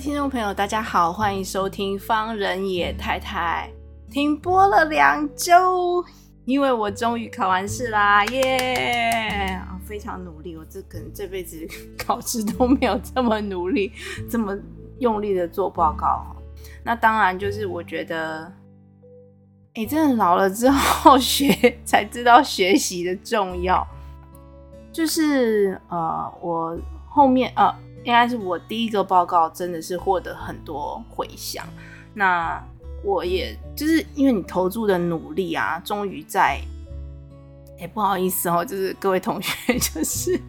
[0.00, 3.68] 听众朋友，大家好，欢迎收听方人野太太。
[4.08, 6.04] 停播了两周，
[6.44, 9.60] 因为我终于考完试啦，耶！
[9.84, 11.66] 非常努力，我这可能这辈子
[11.98, 13.90] 考试都没有这么努力、
[14.30, 14.56] 这么
[15.00, 16.24] 用力的做报告。
[16.84, 18.52] 那当然就是我觉得，
[19.74, 23.84] 哎、真的老了之后学才知道学习的重要。
[24.92, 26.78] 就是呃，我
[27.08, 27.74] 后面呃。
[28.08, 31.62] 应该是我第一个报告，真的是获得很多回响。
[32.14, 32.58] 那
[33.04, 36.58] 我也就是因为你投注的努力啊，终于在……
[37.78, 40.40] 哎、不好意思哦，就是各位同学，就是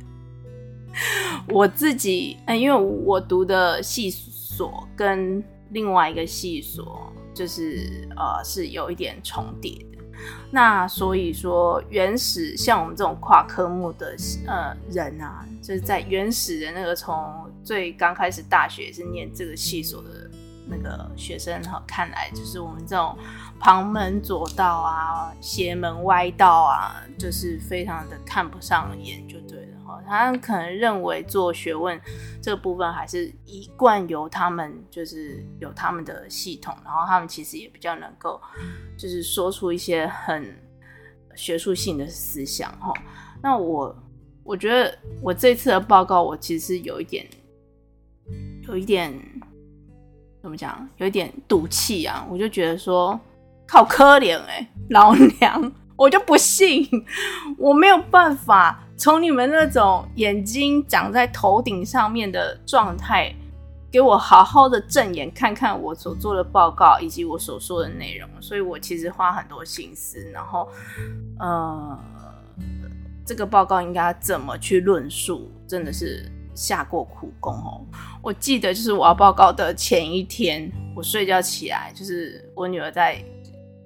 [1.52, 10.00] 我自己，嗯、因为我读的系所跟另外一个系所，就是呃，是有一点重叠的。
[10.52, 14.16] 那所以说，原始像我们这种跨科目的
[14.48, 20.30] 呃人啊，就是在原始的那个从最刚开始大学是念这个系所的
[20.68, 23.18] 那个学生哈，看来就是我们这种
[23.60, 29.66] 旁门左道啊、邪门歪道啊，就是非常的看不上眼，就对了。
[30.08, 32.00] 他可能认为做学问
[32.42, 38.40] 这个部分还是一贯由他们，就是有他们的系统，然后他们其实也比较能够，
[38.96, 40.56] 就是说出一些很
[41.36, 42.94] 学术性的思想哈。
[43.42, 43.96] 那我
[44.44, 47.28] 我觉得我这次的报告，我其实有一点，
[48.70, 49.12] 有一点
[50.42, 52.26] 怎么讲，有一点赌气啊。
[52.30, 53.20] 我就觉得说，
[53.68, 56.88] 好可怜哎， 老娘我就不信，
[57.58, 58.84] 我没有办法。
[58.96, 63.34] 从你们那种眼睛长在头顶上面的状态，
[63.90, 70.68] 给我好好的正眼看看我所做的报告以及我所说的内容，所以我其实花很多心思，然后，
[71.40, 71.98] 呃，
[73.26, 77.82] 这个报告应该怎么去论述，真的是下过苦功哦。
[78.22, 83.24] 我记得就是我要报告的前一天，我睡觉起来，就是我女儿在。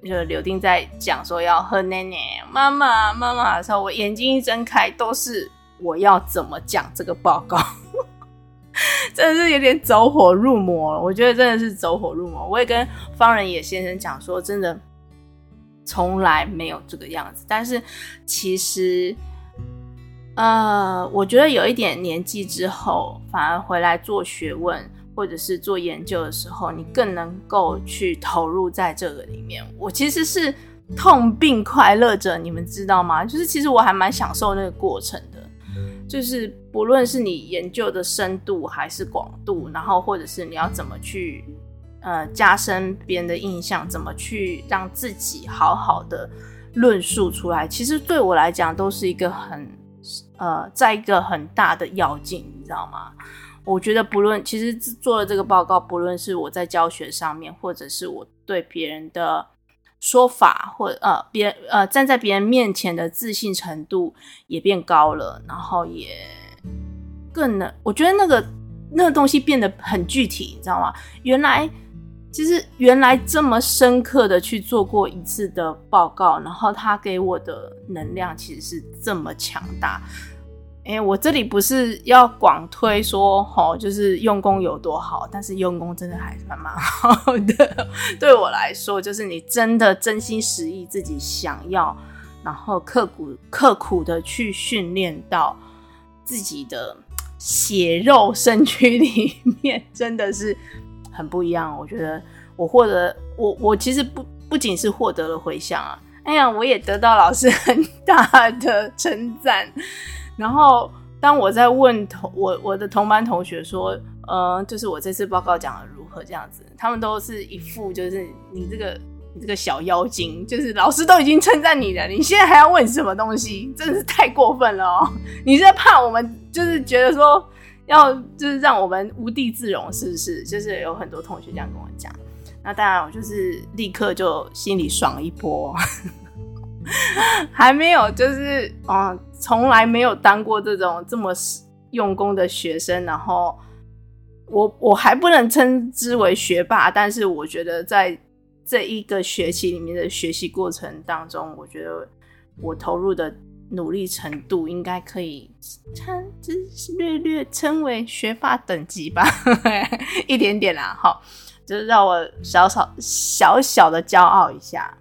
[0.06, 2.18] 就柳丁在讲说要喝奶奶，
[2.52, 7.57] 妈妈妈妈的时候，我眼睛一睁开，都是我要怎么讲这个报告，
[9.16, 11.02] 真的是有点走火入魔了。
[11.02, 12.46] 我觉得真的是走火入魔。
[12.46, 12.85] 我也跟
[13.16, 14.78] 方仁野先生讲说，真的
[15.85, 17.46] 从来没有这个样子。
[17.47, 17.81] 但是
[18.25, 19.16] 其实，
[20.35, 24.83] 呃，我觉得有一点年纪之后，反而回来做学问。
[25.16, 29.63] 或者是做研究的时候，你更能够去投入在这个里面。
[29.77, 30.51] 我其实是
[30.97, 33.23] 痛并快乐着，你们知道吗？
[33.23, 35.38] 就是其实我还蛮享受那个过程的。
[36.09, 41.45] 就是不论是你研究的深度还是广度，然后或者是你要怎么去
[42.01, 46.27] 呃加深别人的印象，怎么去让自己好好的
[46.73, 49.69] 论述出来，其实对我来讲都是一个很
[50.38, 53.12] 呃在一个很大的要紧，你知道吗？
[53.66, 59.47] 我觉得不论其实做了这个报告，不论是我在教学上面，或者是我对别人的
[60.02, 64.14] 说法，或呃别呃站在别人面前的自信程度
[64.47, 66.09] 也变高了，然后也
[67.31, 68.46] 更能，我觉得那个
[68.91, 70.94] 那个东西变得很具体，你知道吗？
[71.24, 71.70] 原来
[72.33, 80.01] 其实原来这么深刻的去做过一次的报告，然后他给我的能量其实是这么强大。
[80.85, 87.88] 哎、我这里不是要广推说，吼，就是用功有多好，但是用功真的还蛮蛮好的。
[88.19, 91.95] 对我来说，就是你真的真心实意自己想要，
[92.43, 95.55] 然后刻苦刻苦的去训练到
[96.25, 96.97] 自己的
[97.37, 100.58] 血肉身躯里面， 真的是
[101.13, 101.77] 很不一样。
[101.77, 102.21] 我觉得
[102.55, 109.71] 我获得，我我其实不不仅是获得了回响啊，哎呀，我也得到老师 很大的称赞。
[110.35, 118.99] 然后，当我在问同我我的同班同学说，呃，就是我这次报告讲的如何这样子，他们都是一副就是你这个
[119.35, 123.73] 你这个小妖精，就是老师都已经称赞你了，你现在还要问什么东西？
[123.77, 125.09] 真的是太过分了哦！
[125.45, 127.47] 你是在怕我们就是觉得说
[127.85, 130.44] 要就是让我们无地自容，是不是？
[130.44, 132.12] 就是有很多同学这样跟我讲，
[132.64, 135.74] 那当然我就是立刻就心里爽一波。
[137.52, 141.34] 还没有，就是啊，从来没有当过这种这么
[141.91, 143.58] 用功的学生，然后
[144.47, 148.18] 我我还不能称之为学霸，但是我觉得在
[148.66, 152.06] 这一个学期里面的学习过程当中，我觉得
[152.62, 153.34] 我投入的
[153.69, 155.49] 努力程度应该可以
[155.95, 156.53] 称之
[156.97, 159.23] 略略称为学霸等级吧，
[160.27, 161.21] 一点点啦，好，
[161.65, 164.95] 就是让我小小小小的骄傲一下。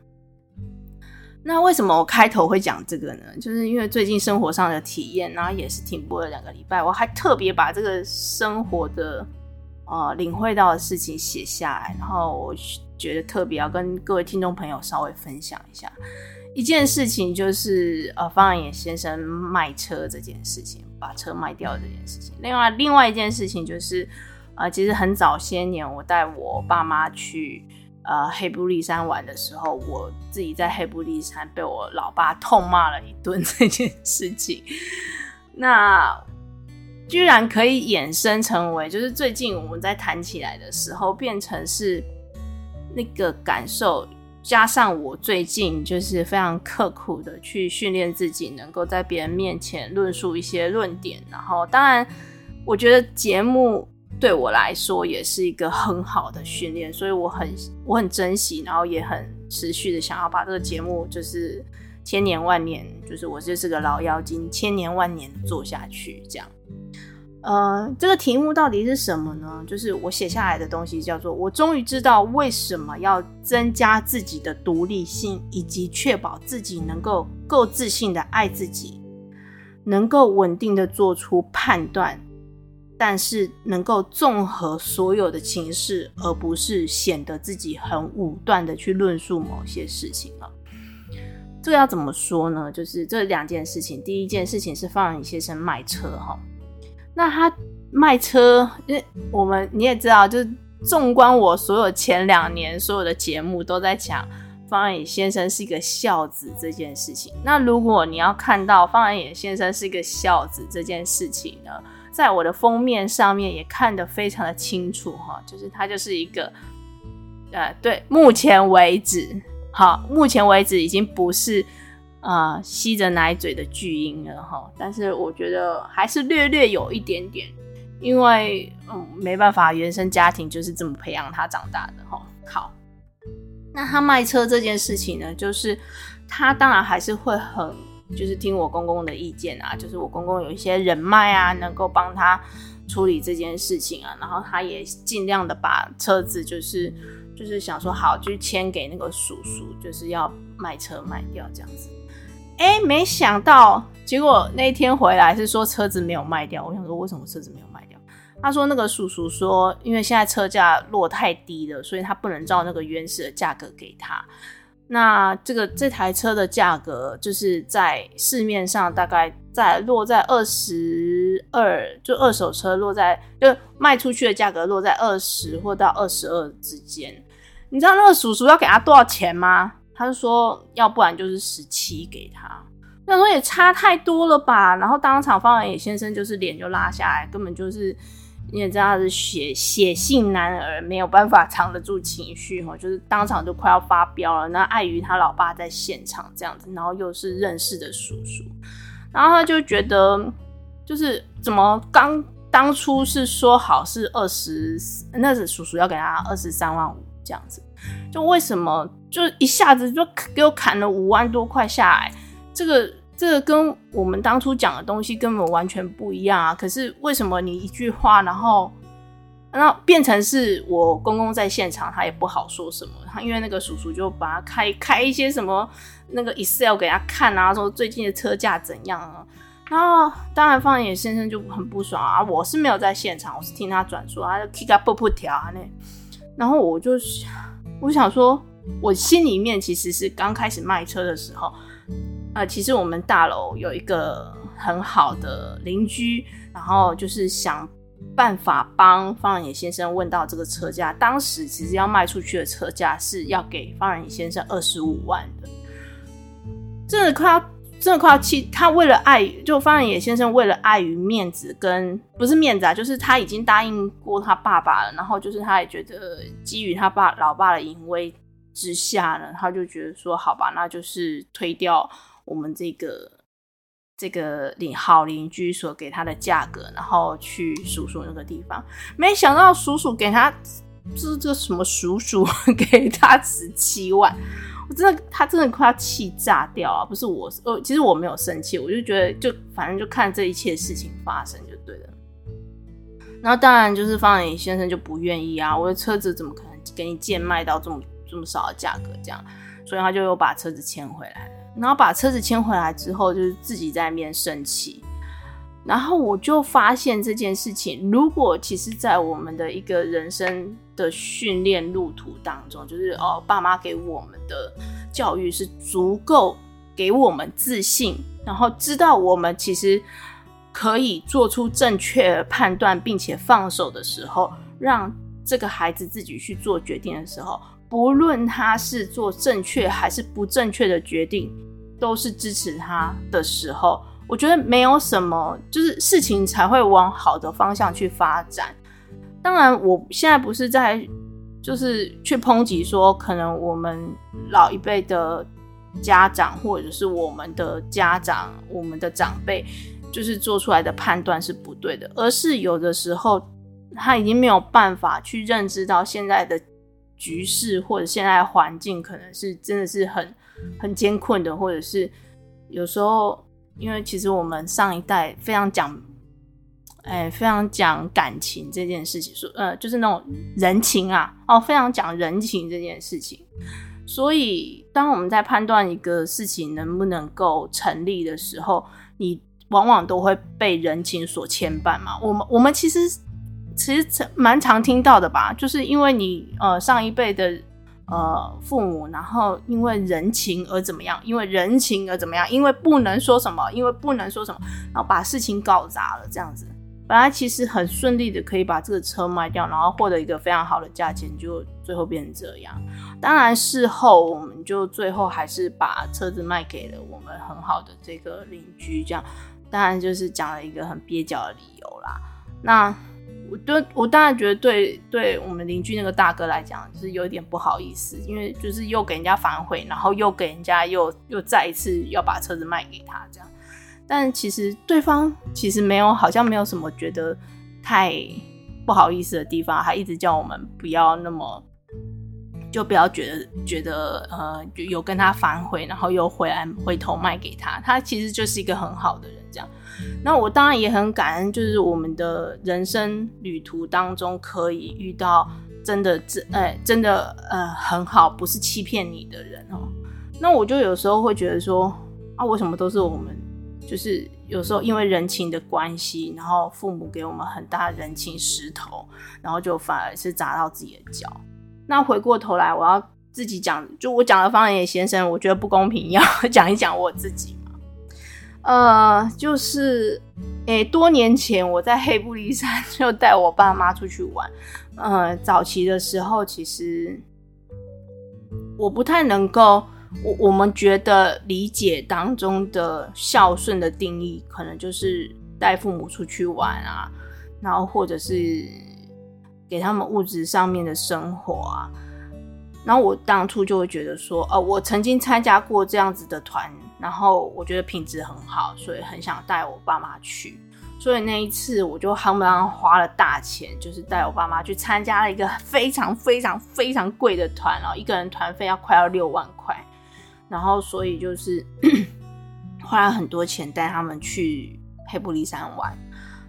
[1.45, 3.23] 那为什么我开头会讲这个呢？
[3.41, 9.27] 就是因为最近生活上的体验，然后也是停播了两个礼拜，我还特别把这个生活的
[9.87, 12.55] 呃领会到的事情写下来，然后我
[12.97, 15.93] 觉得特别要跟各位听众朋友稍微分享一下
[16.55, 22.35] 一件事情，就是呃方仁野先生卖车这件事情，把车卖掉这件事情。
[22.41, 24.09] 另外另外一件事情就是
[24.57, 27.65] 呃其实很早些年，我带我爸妈去。
[28.05, 34.61] 呃，黑布利山玩的时候，我自己在黑布利山被我老爸痛骂了一顿这件事情，
[35.55, 36.13] 那
[37.09, 42.03] 居然可以衍生成为，就是最近我们在谈起来的时候，变成是
[42.93, 44.05] 那个感受，
[44.43, 52.07] 加上我最近就是非常刻苦的去训练自己，能够在别人面前论述一些论点，然后当然，
[52.65, 53.89] 我觉得节目。
[54.21, 57.53] 对我来说也是一个很好的训练，所以我很
[57.85, 61.65] 我很珍惜，然后也很持续的想要把这个节目就是
[62.05, 66.23] 千年万年，就是我就是个老妖精，千年万年做下去。
[66.29, 66.47] 这样，
[67.43, 69.65] 呃，这个题目到底是什么呢？
[69.67, 79.01] 就是我写下来的东西叫做“我终于知道为什么要增加自己的独立性，以及确保自己能够够自信的爱自己，
[79.85, 82.19] 能够稳定的做出判断。”
[82.99, 90.49] 但是能够综合所有的情势，而不是显得自己很武断的去论述某些事情了。
[91.61, 92.71] 这个要怎么说呢？
[92.71, 94.01] 就是这两件事情。
[94.05, 96.39] 第一件事情是方仁先生卖车哈，
[97.15, 97.55] 那他
[97.91, 100.51] 卖车，因为我们你也知道，就是
[100.85, 104.27] 纵观我所有前两年所有的节目都在讲
[104.69, 107.33] 方仁先生是一个孝子这件事情。
[107.45, 111.71] 那如果你要看到方仁先生是一个孝子这件事情呢？
[112.11, 116.53] 在我的封面上面也看得非常的清楚哈，就是他就是一个，
[117.53, 119.35] 呃，对，目前为止，
[119.71, 121.65] 好，目前为止已经不是
[122.23, 127.47] 呃吸着奶嘴的巨婴了哈，但是我觉得还是略略有一点点，
[128.01, 132.21] 因为嗯没办法，原生家庭就是这么培养他长大的哈。
[132.47, 132.73] 好，
[133.75, 135.79] 那他卖车这件事情呢，就是
[136.27, 137.71] 他当然还是会很。
[138.15, 142.39] 就是听我公公的意见啊，就是我公公有一些人脉啊，能够帮他
[142.87, 146.93] 处理这件事情啊，然后他也尽量的把车子就是
[147.35, 151.89] 就是想说好，就签给那个叔叔，就是要卖车卖掉这样子。
[152.59, 157.99] 哎，没想到结果那一天回来是说车子没有卖掉，我想说为什么车子没有卖掉？
[158.43, 164.25] 他说那个叔叔说，因为现在车价落太低了，所以他不能照那个原始的价格给他。
[164.89, 177.25] 那这个这台车的价格，就是在市面上大概在落在二十二，就二手车落在就卖出去的价格落在二十或到二十二之间。
[177.71, 179.73] 你知道那个叔叔要给他多少钱吗？
[179.95, 182.63] 他就说，要不然就是十七给他。
[183.07, 184.77] 那时候也差太多了吧？
[184.77, 187.97] 然后当场方文野先生就是脸就拉下来，根本就是。
[188.53, 194.49] 你也知道他是血血性男儿，没有办法藏得住情绪哈，就是当场就快要发飙了。
[194.49, 198.45] 那碍于他老爸在现场这样子，然后又是认识的叔叔，
[199.11, 200.21] 然后他就觉得，
[200.85, 204.77] 就是怎么刚当初是说好是二十，
[205.15, 207.63] 那是叔叔要给他二十三万五这样子，
[208.13, 210.05] 就为什么就一下子就
[210.35, 212.13] 给我砍了五万多块下来？
[212.53, 212.91] 这个。
[213.15, 216.53] 这个跟我们当初讲的东西根本完全不一样啊！
[216.53, 218.73] 可是为什么你一句话，然后，
[219.53, 222.93] 然后变成是我公公在现场，他也不好说什么。
[223.07, 225.69] 他因为那个叔叔就把他开开一些什么
[226.09, 229.25] 那个 Excel 给他看啊，说最近的车价怎样啊。
[229.71, 232.25] 然后当然方仁野先生就很不爽啊！
[232.25, 235.61] 我是没有在现场，我是听他转述，他就 kick up 不条啊那。
[236.37, 236.93] 然后我就
[237.81, 238.43] 我想说，
[238.81, 241.53] 我心里面其实是刚开始卖车的时候。
[242.35, 247.69] 呃，其实我们大楼有一个很好的邻居，然后就是想
[248.17, 250.95] 办法帮方仁野先生问到这个车价。
[250.95, 255.49] 当时其实要卖出去的车价是要给方仁野先生二十五万的，
[256.89, 257.39] 真的快要
[257.79, 258.49] 真的快要气。
[258.51, 268.15] 他为了碍，就方仁野先生为了碍于面子跟不是面子啊，就是他已经答应过他爸爸了，然后就是他也觉得基于他爸老爸的淫威
[268.53, 271.89] 之下呢，他就觉得说好吧，那就是推掉。
[272.25, 273.11] 我们这个
[273.97, 278.65] 这个邻好邻居所给他的价格，然后去叔叔那个地方，
[278.97, 280.33] 没想到叔叔给他
[280.95, 282.25] 这这什么叔叔
[282.71, 284.17] 给他十七万，
[284.69, 286.85] 我真的他真的快要气炸掉啊！
[286.85, 291.89] 不是我，呃，其实我没有生气，我就觉得就反正就看这一切事情发生就对了。
[293.21, 297.81] 然后当然就是方磊先生就不愿意啊，我的车子怎么可能给你贱卖到这么
[298.13, 299.25] 这么少的价格这样，
[299.65, 301.31] 所以他就又把车子牵回来。
[301.57, 304.85] 然后把车子牵回来之后，就是自己在那边生气。
[305.65, 314.53] 然后我就发现这件事情，如果其实，在我们的一个人生的训练路途当中，就是哦，爸妈给我们的
[314.93, 316.37] 教育是足够
[316.77, 319.83] 给我们自信，然后知道我们其实
[320.53, 324.93] 可以做出正确判断，并且放手的时候，让
[325.25, 327.41] 这个孩子自己去做决定的时候。
[327.73, 331.33] 不论他是做正确还是不正确的决定，
[331.81, 338.55] 都是支持他的时候，我觉得没有什么，就是事情才会往好的方向去发展。
[339.23, 340.87] 当然，我现在不是在
[341.43, 343.83] 就是去抨击说，可能我们
[344.29, 345.27] 老一辈的
[345.81, 349.47] 家长或者是我们的家长、我们的长辈，
[349.91, 353.27] 就是做出来的判断是不对的，而是有的时候
[353.75, 356.39] 他已经没有办法去认知到现在的。
[357.03, 360.15] 局势或者现在环境可能是真的是很
[360.61, 361.91] 很艰困的，或者是
[362.49, 363.27] 有时候，
[363.59, 365.77] 因为其实我们上一代非常讲，
[366.85, 370.01] 哎，非常讲感情这件事情，说呃，就是那种
[370.37, 373.19] 人情啊，哦，非常讲人情这件事情。
[373.85, 378.65] 所以，当我们在判断一个事情能不能够成立的时候，
[378.99, 381.99] 你往往都会被人情所牵绊嘛。
[382.01, 382.79] 我们我们其实。
[383.57, 387.33] 其实蛮常听到的吧，就是因为你呃上一辈的
[387.87, 394.41] 呃父母，然后因为人情而怎么样，因为人情而怎么样，因为不能说什么，因为不能说什么，
[394.73, 396.47] 然后把事情搞砸了这样子。
[396.89, 402.61] 本来其实很顺利的可以把这个车卖掉，然后获得一个非常好的价钱，就最后变成这样。
[403.01, 409.03] 当然事后我们就最后还是把车子卖给了我们很好的这个邻居，这样
[409.51, 412.01] 当然就是讲了一个很蹩脚的理由啦。
[412.43, 412.75] 那。
[413.31, 423.29] 我对我当然觉得对，对我们邻居那个大哥来讲，就是有点不好意思，因为就是又给人家反悔，然后又给人家又又再一次要把车子卖给他这样。
[423.87, 427.17] 但其实对方其实没有，好像没有什么觉得
[427.63, 427.93] 太
[428.65, 431.43] 不好意思的地方，还一直叫我们不要那么，
[432.51, 437.61] 就不要觉得觉得呃有跟他反悔，然后又回来回头卖给他。
[437.61, 439.49] 他其实就是一个很好的人这样。
[440.05, 445.29] 那我当然也很感恩，就是我们的人生旅途当中可以遇到
[445.65, 449.67] 真的真哎、真的呃很好，不是欺骗你的人哦。
[450.21, 451.75] 那我就有时候会觉得说
[452.17, 453.17] 啊，为什么都是我们？
[453.65, 458.87] 就是有时候因为人情的关系，然后父母给我们很大人情石头，
[459.23, 461.09] 然后就反而是砸到自己的脚。
[461.67, 467.37] 那回过头来，我要自己讲，就我讲的方仁野先生，我觉得不公平，要 讲一讲我自己。
[468.43, 470.01] 呃，就是，
[470.47, 474.29] 诶、多年前我在黑布里山 就带我爸妈出去玩。
[474.77, 477.01] 呃，早期的时候，其实
[478.59, 479.65] 我不太能够，
[480.03, 486.91] 我我们觉得理解当中的孝顺的定义，可能就是带父母出去玩啊，
[487.41, 488.45] 然后或者是
[489.49, 491.71] 给他们物质上面的生活啊。
[492.65, 496.51] 然后我当初就会觉得说，呃，我曾经参加过这样子的团。
[496.83, 500.37] 然后我觉得品质很好，所以很想带我爸妈去。
[500.81, 509.57] 所以那一次我就夯不啷花了大钱，就是带我爸妈去参加了一个非常非常非常贵的团哦，一个人团费要快要六万块。
[510.29, 511.47] 然后所以就是
[512.65, 514.59] 花了很多钱带他们去
[514.89, 515.73] 黑布里山玩。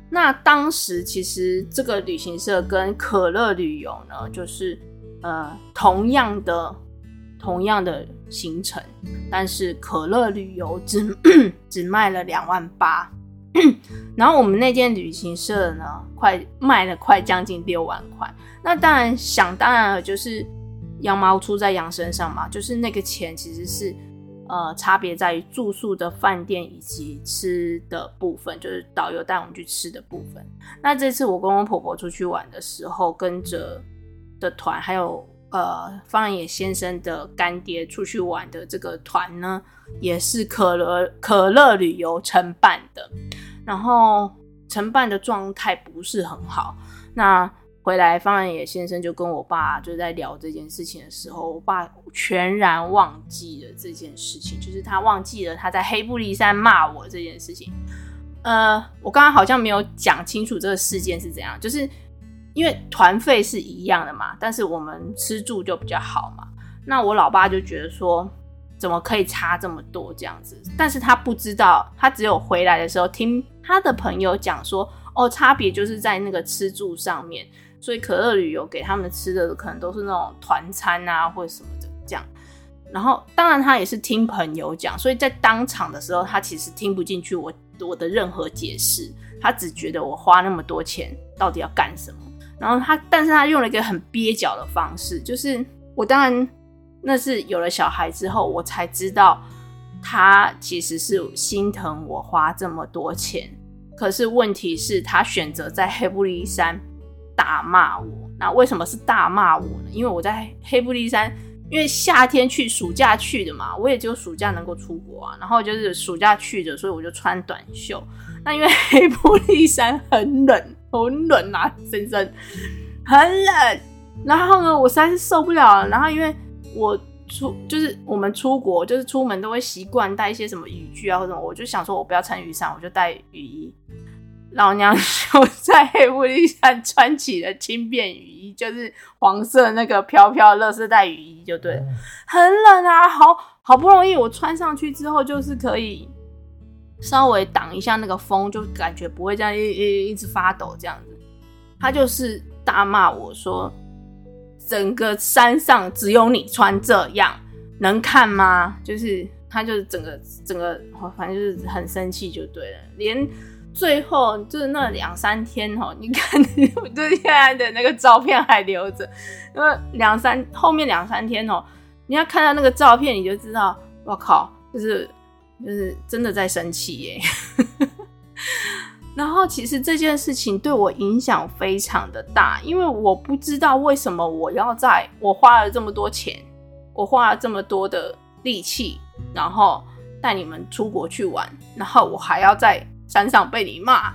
[0.08, 4.80] 那当时其实这个旅行社跟可乐旅游呢，就是
[5.24, 6.76] 呃同样的。
[7.44, 8.82] 同样的行程，
[9.30, 11.14] 但是可乐旅游只
[11.70, 13.12] 只卖了两万八，
[14.16, 15.84] 然后我们那间旅行社呢，
[16.16, 18.34] 快卖了快将近六万块。
[18.64, 20.48] 那当然想当然了，就是
[21.02, 23.94] 羊毛出在羊身上嘛，就是那个钱其实是
[24.48, 30.50] 呃差别在于住宿的饭店以及吃的部分，就是导游带我们去吃的部分。
[30.82, 33.84] 那这次我跟我婆婆出去玩的时候，跟着
[34.40, 35.28] 的团还有。
[35.54, 39.62] 呃，方野先生的干爹出去玩的这个团呢，
[40.02, 43.08] 也是可乐可乐旅游承办的，
[43.64, 44.34] 然后
[44.68, 46.76] 承办的状态不是很好。
[47.14, 47.48] 那
[47.84, 57.72] 回来，方仁野先生就跟我爸就在聊这件事情的时候，我爸全然忘记了这件事情，就是他忘记了他在黑布利山骂我这件事情。
[58.42, 61.88] 呃，我刚刚好像没有讲清楚这个事件是怎样，就是
[62.54, 66.48] 因为团费是一样的嘛，但是我们吃住就比较好嘛。
[66.86, 68.30] 那我老爸就觉得说，
[68.78, 70.62] 怎么可以差这么多这样子？
[70.78, 77.48] 但是他不知道，他只有回来的时候听他的朋友讲说，哦，差别就是在那个吃住上面。
[77.80, 82.24] 所以可乐旅游给他们吃的可能都是那种团餐啊，或者什么的这样。
[82.94, 92.20] 然后当然他也是听朋友讲，所以在当场的时候他其实听不进去我我的任何解释，他只觉得我花那么多钱到底要干什么。
[92.64, 95.64] 然后他，但是他用了一个很蹩脚的方式，就是
[95.96, 96.48] 我当然
[97.02, 99.44] 那是有了小孩之后，我才知道
[100.02, 103.50] 他其实是心疼我花这么多钱。
[103.98, 106.80] 可是问题是，他选择在黑布利山。
[107.36, 109.90] 大骂我，那为什么是大骂我呢？
[109.92, 111.36] 因为我在黑布利山，
[111.68, 115.36] 因为夏天去，暑假去的嘛，我也只有暑假能够出国啊。
[115.40, 118.02] 然后就是暑假去的，所以我就穿短袖。
[118.46, 122.34] 那因为黑布利山很冷，很冷啊，先生，
[123.06, 123.80] 很冷。
[124.26, 125.88] 然后呢，我实在是受不了了。
[125.88, 126.36] 然后因为
[126.76, 126.98] 我
[127.28, 133.74] 出，就是我们出国，就是出门都会习惯带一些什么雨具啊或者什么，我就想说我不要撑雨伞，我就带雨衣。
[134.52, 134.96] 老娘
[135.34, 141.82] 就在黑布利山穿起了轻便雨衣，就是黄色那个飘飘乐色带雨衣，就对了，
[142.28, 146.08] 很冷啊，好好不容易我穿上去之后，就是可以
[147.04, 151.16] 稍微挡一下那个风，就感觉不会这样一一一直发抖这样子。
[151.80, 153.72] 他就是大骂我说
[154.68, 157.38] ：“整个山上只有你穿这样，
[157.80, 160.80] 能看吗？”就是他就是整个整个，
[161.18, 163.28] 反正就是很生气就对了，连。
[163.76, 166.40] 最后就是那两三天哦，你看，
[166.94, 169.04] 就是现在的那个照片还留着，
[169.56, 171.66] 因为两三后面两三天哦，
[172.06, 175.10] 你要看到那个照片，你就知道，我靠，就是
[175.66, 177.22] 就是真的在生气耶。
[179.16, 186.40] 然后其实这件事情对我影响非常的大，因为我不知道为什么我要在我花了这么多钱，
[186.94, 189.00] 我花了这么多的力气，
[189.36, 189.84] 然后
[190.22, 192.86] 带你们出国去玩，然后我还要在。
[193.06, 194.12] 山上被你骂，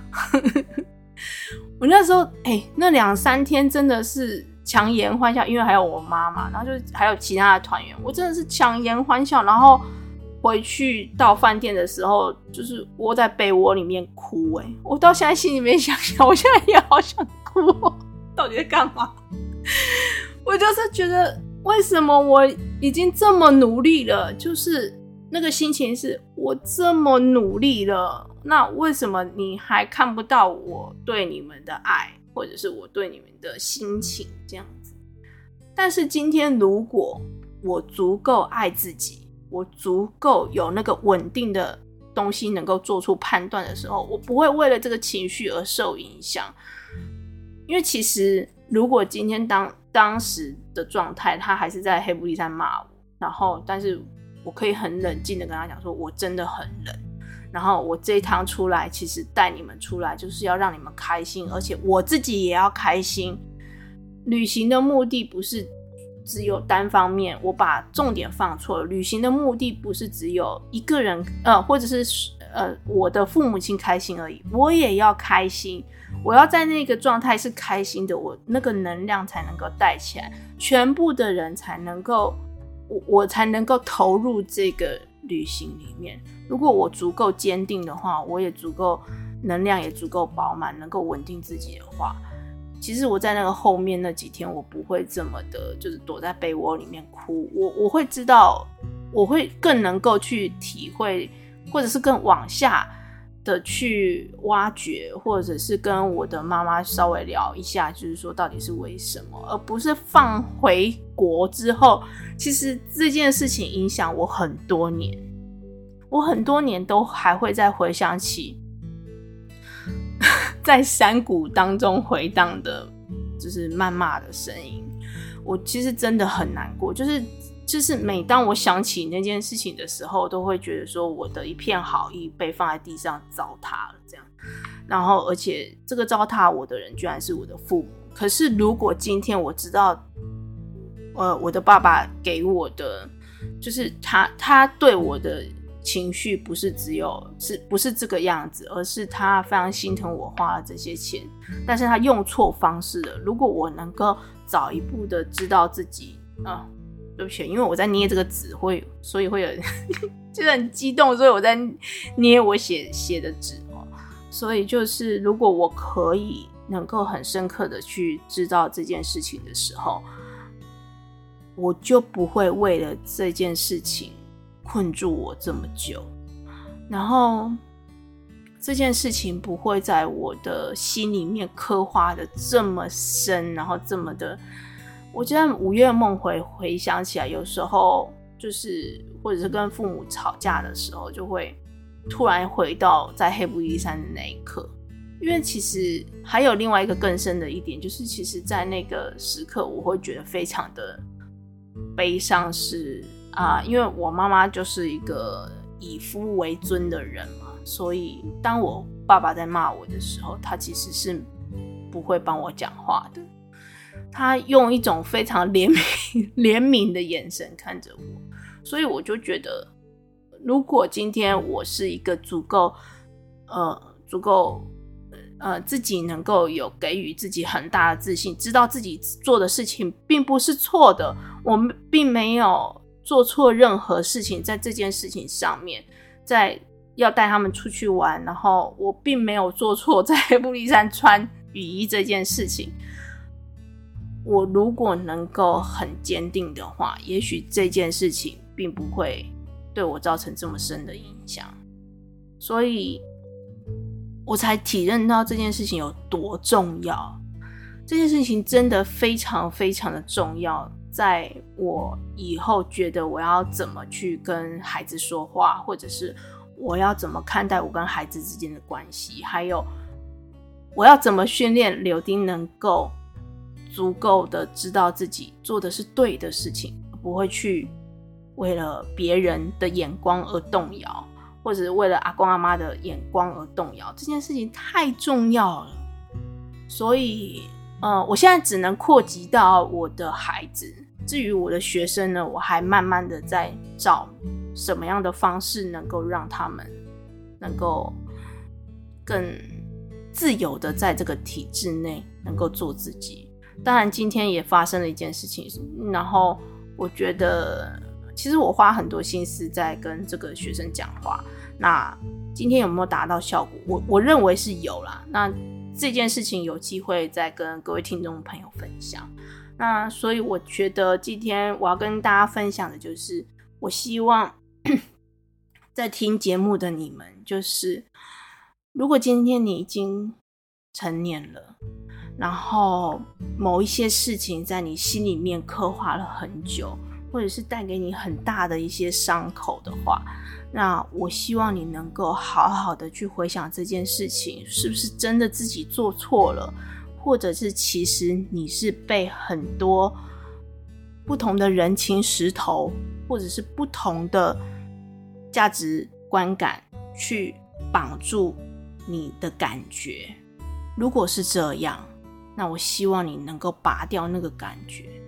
[1.79, 9.41] 我那时候哎、那两三天真的是强颜欢笑，因为还有我妈妈，然后就还有其他的团员，我真的是强颜欢笑。
[9.43, 9.79] 然后
[10.41, 14.53] 回去到饭店的时候，就是窝在被窝里面哭。
[14.55, 17.71] 哎，我到现在心里面想想，我现在也好想哭。
[18.35, 19.13] 到底在干嘛？
[20.45, 22.47] 我就是觉得，为什么我
[22.79, 24.97] 已经这么努力了，就是
[25.29, 28.25] 那个心情是我这么努力了。
[28.41, 34.93] 那为什么你还看不到我对你们的爱，或者是我对你们的心情这样子？
[35.75, 37.21] 但是今天，如果
[37.61, 39.18] 我足够爱自己，
[39.49, 41.77] 我足够有那个稳定的
[42.13, 46.45] 东西能够做出判断的时候，我不会为了这个情绪而受影响。
[47.67, 52.87] 因为其实，如果今天当当时的状态，他还是在黑布地山骂我，
[53.19, 54.01] 然后，但是
[54.43, 56.95] 我可以很冷静的跟他讲说，我真的很冷。
[57.51, 63.37] 然后我这一趟出来，其实带你们出来就是要让你们开心，而且我自己也要开心。
[64.25, 65.67] 旅行的目的不是
[66.29, 68.83] 只有单方面，我把重点放错了。
[68.83, 72.05] 旅行的目的不是只有一个人，呃，或者是
[72.53, 75.83] 呃我的父母亲开心而已，我也要开心。
[76.23, 82.35] 我要在那个状态是开心的，我那个能量才能够带起来，全部的人才能够，
[82.87, 86.19] 我我才能够投入这个旅行里面。
[86.47, 88.99] 如果我足够坚定的话，我也足够
[89.41, 92.15] 能量，也足够饱满，能够稳定自己的话，
[92.79, 97.49] 其实我在那个后面那几天，我不会这么的，就是躲在被窝里面哭。
[97.53, 98.65] 我我会知道，
[99.11, 101.29] 我会更能够去体会，
[101.71, 102.87] 或者是更往下
[103.43, 112.03] 的去挖掘，或者是跟我的妈妈稍微聊一下，就是说到底是为什么，而不是放回国之后，
[112.37, 115.17] 其实这件事情影响我很多年。
[116.09, 118.59] 我很多年都还会再回想起，
[120.63, 122.87] 在山谷当中回荡的，
[123.39, 124.83] 就是谩骂的声音。
[125.43, 127.23] 我其实真的很难过，就是
[127.65, 134.25] 就是每当我想起那件事情的时候，都会觉得说我的一片好意被放在地上糟蹋了，这样。
[134.87, 137.89] 然后，而且这个糟蹋我的人居然是我的父母。
[138.13, 140.03] 可是，如果今天我知道，
[141.15, 143.09] 呃，我的爸爸给我的，
[143.61, 145.43] 就是他他对我的。
[145.89, 151.27] 情绪不是只有是不是这个样子，而是他非常心疼我花了这些钱，
[151.65, 153.17] 但是他用错方式了。
[153.25, 156.67] 如果我能够早一步的知道自己，啊，
[157.17, 159.49] 对不起，因为我在捏这个纸，会所以会有
[160.31, 161.57] 就是很激动，所以我在
[162.15, 163.81] 捏我写写的纸哦。
[164.29, 170.03] 所以就是如果我可以能够很深刻的去知道这件事情的时候，
[171.55, 174.13] 我就不会为了这件事情。
[174.69, 176.05] 困住我这么久，
[176.87, 177.51] 然后
[178.61, 184.37] 这件事情不会在我的心里面刻画的这么深，然后这么的，
[185.11, 191.55] 我觉得午夜梦回回想起来，有时候就是或者是跟父母吵架的时候，就会
[192.07, 194.69] 突然回到在黑布依山的那一刻，
[195.19, 200.99] 因为其实还有另外一个更深的一点，就是其实在那个时刻，我会觉得非常的
[201.97, 203.03] 悲伤，是。
[203.31, 211.23] 啊，因为我妈妈就是一个以夫为尊的人嘛，所以当我爸爸在骂我的时候，他其实是
[211.91, 213.21] 不会帮我讲话的。
[214.11, 218.21] 他用一种非常怜悯、怜悯的眼神看着我，
[218.63, 219.65] 所以我就觉得，
[220.43, 222.73] 如果今天我是一个足够，
[223.47, 224.65] 呃，足够，
[225.37, 232.78] 呃，自己能够有给予自己很大的自信，知道自己做的事情并不是错的，我们并没有。
[233.09, 235.83] 做错任何事情，在这件事情上面，
[236.23, 236.59] 在
[236.93, 242.71] 要带他们出去玩，然后我并没有做错 在布利山穿雨衣这件事情。
[244.23, 249.25] 我如果能够很坚定的话，也许这件事情并不会
[249.73, 251.51] 对我造成这么深的影响。
[252.37, 253.01] 所以，
[254.23, 257.19] 我才体认到这件事情有多重要。
[257.87, 260.71] 这件事情真的非常非常的重要。
[260.91, 266.15] 在我以后觉得我要怎么去跟孩子说话，或者是
[266.57, 269.63] 我要怎么看待我跟孩子之间的关系，还有
[270.75, 272.89] 我要怎么训练柳丁能够
[273.71, 276.73] 足够的知道自己做的是对的事情，
[277.03, 277.67] 不会去
[278.35, 281.07] 为了别人的眼光而动摇，
[281.43, 285.71] 或者是为了阿公阿妈的眼光而动摇，这件事情太重要了，
[286.67, 287.43] 所以。
[287.81, 290.65] 嗯，我现在只能扩及到我的孩子。
[291.07, 294.07] 至于我的学生呢，我还慢慢的在找
[294.53, 296.69] 什么样的方式能够让他们
[297.39, 297.91] 能够
[299.03, 299.25] 更
[300.11, 303.31] 自由的在这个体制内能够做自己。
[303.63, 305.47] 当然，今天也发生了一件事情，
[305.91, 306.37] 然后
[306.77, 307.81] 我觉得
[308.15, 311.23] 其实我花很多心思在跟这个学生讲话。
[311.57, 311.97] 那
[312.35, 313.59] 今天有没有达到效果？
[313.65, 315.03] 我我认为是有啦。
[315.09, 315.31] 那
[315.75, 319.09] 这件事情有机会再跟各位听众朋友分享。
[319.57, 323.25] 那所以我觉得今天我要跟大家分享的就是，
[323.59, 324.33] 我希望
[325.73, 327.83] 在听节目的你们，就是
[328.71, 330.13] 如果今天你已经
[330.73, 331.55] 成年了，
[332.17, 333.01] 然后
[333.37, 336.77] 某一些事情在你心里面刻画了很久，
[337.11, 340.01] 或者是带给你很大的一些伤口的话。
[340.51, 346.51] 那我希望你能够好好的去回想这件事情，是不是真的自己做错了，
[346.97, 349.95] 或者是其实你是被很多
[351.05, 352.71] 不同的人情石头，
[353.07, 354.35] 或者是不同的
[355.31, 356.63] 价值观感
[356.97, 357.35] 去
[357.71, 358.35] 绑住
[358.87, 360.07] 你的感觉。
[360.75, 361.85] 如果是这样，
[362.35, 364.98] 那我希望你能够拔掉那个感觉，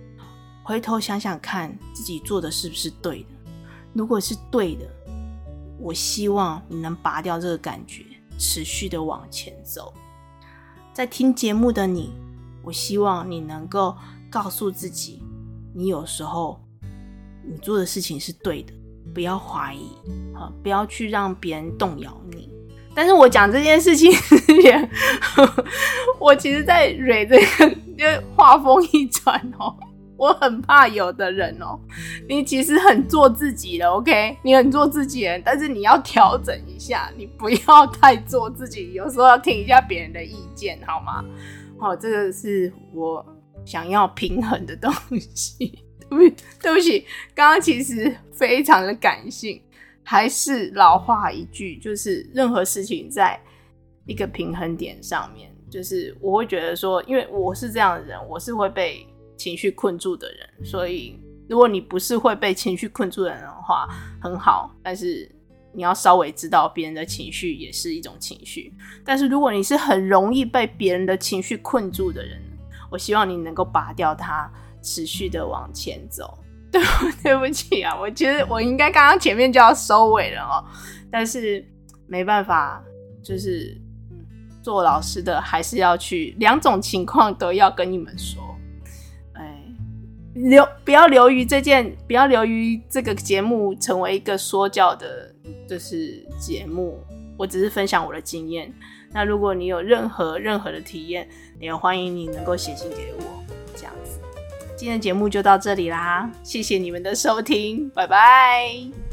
[0.62, 3.28] 回头想想看自己做的是不是对的。
[3.92, 4.86] 如果是对的，
[5.78, 8.04] 我希望你能拔掉这个感觉，
[8.38, 9.92] 持续的往前走。
[10.92, 12.12] 在听节目的你，
[12.62, 13.96] 我希望你能够
[14.30, 15.22] 告诉自己，
[15.74, 16.60] 你有时候
[17.42, 18.72] 你做的事情是对的，
[19.12, 19.90] 不要怀疑，
[20.34, 22.48] 啊，不要去让别人动摇你。
[22.94, 24.90] 但是我讲这件事情 之前，
[26.20, 28.04] 我其实，在蕊这个，就
[28.36, 29.74] 话锋一转哦。
[30.22, 31.76] 我很怕有的人哦，
[32.28, 34.38] 你其实很做自己的，OK？
[34.42, 41.24] 你很做自己人，但是你要调整一下，你不要太做自己，有时候要听一下别人的意见，好吗？
[41.76, 43.26] 好，这个是我
[43.64, 44.92] 想要平衡的东
[45.34, 45.80] 西。
[46.08, 47.04] 对不，对不起，
[47.34, 49.60] 刚刚其实非常的感性，
[50.04, 53.36] 还是老话一句，就是任何事情在
[54.06, 59.04] 一个平衡点上面，就是我会觉得说，因为我是这样的人，我是会被。
[59.42, 63.88] 情绪困住的人，所以如果你不是会被情绪困住的人的话，
[64.20, 64.72] 很好。
[64.84, 65.28] 但是
[65.72, 68.72] 你要稍微知道，别人的情绪也是一种情绪。
[69.04, 72.40] 但是如果你是很容易被别人的情绪困住的人，
[72.88, 74.48] 我希望你能够拔掉它，
[74.80, 76.38] 持续的往前走。
[76.70, 76.80] 对，
[77.24, 80.62] 对不起啊，我觉得我应该刚刚前面就要收尾了哦，
[81.10, 81.66] 但是
[82.06, 82.80] 没办法，
[83.24, 83.76] 就是
[84.62, 88.40] 做老师的还是要去，两种情况都要跟你们说。
[90.34, 95.32] 留不要留于这件，不要留于这个节目成为一个说教的，
[95.68, 96.98] 就是节目。
[97.36, 98.72] 我只是分享我的经验。
[99.12, 101.28] 那如果你有任何任何的体验，
[101.60, 103.44] 也欢迎你能够写信给我，
[103.76, 104.20] 这样子。
[104.76, 109.11] 今天节目就到这里啦，谢谢你们的收听，拜拜。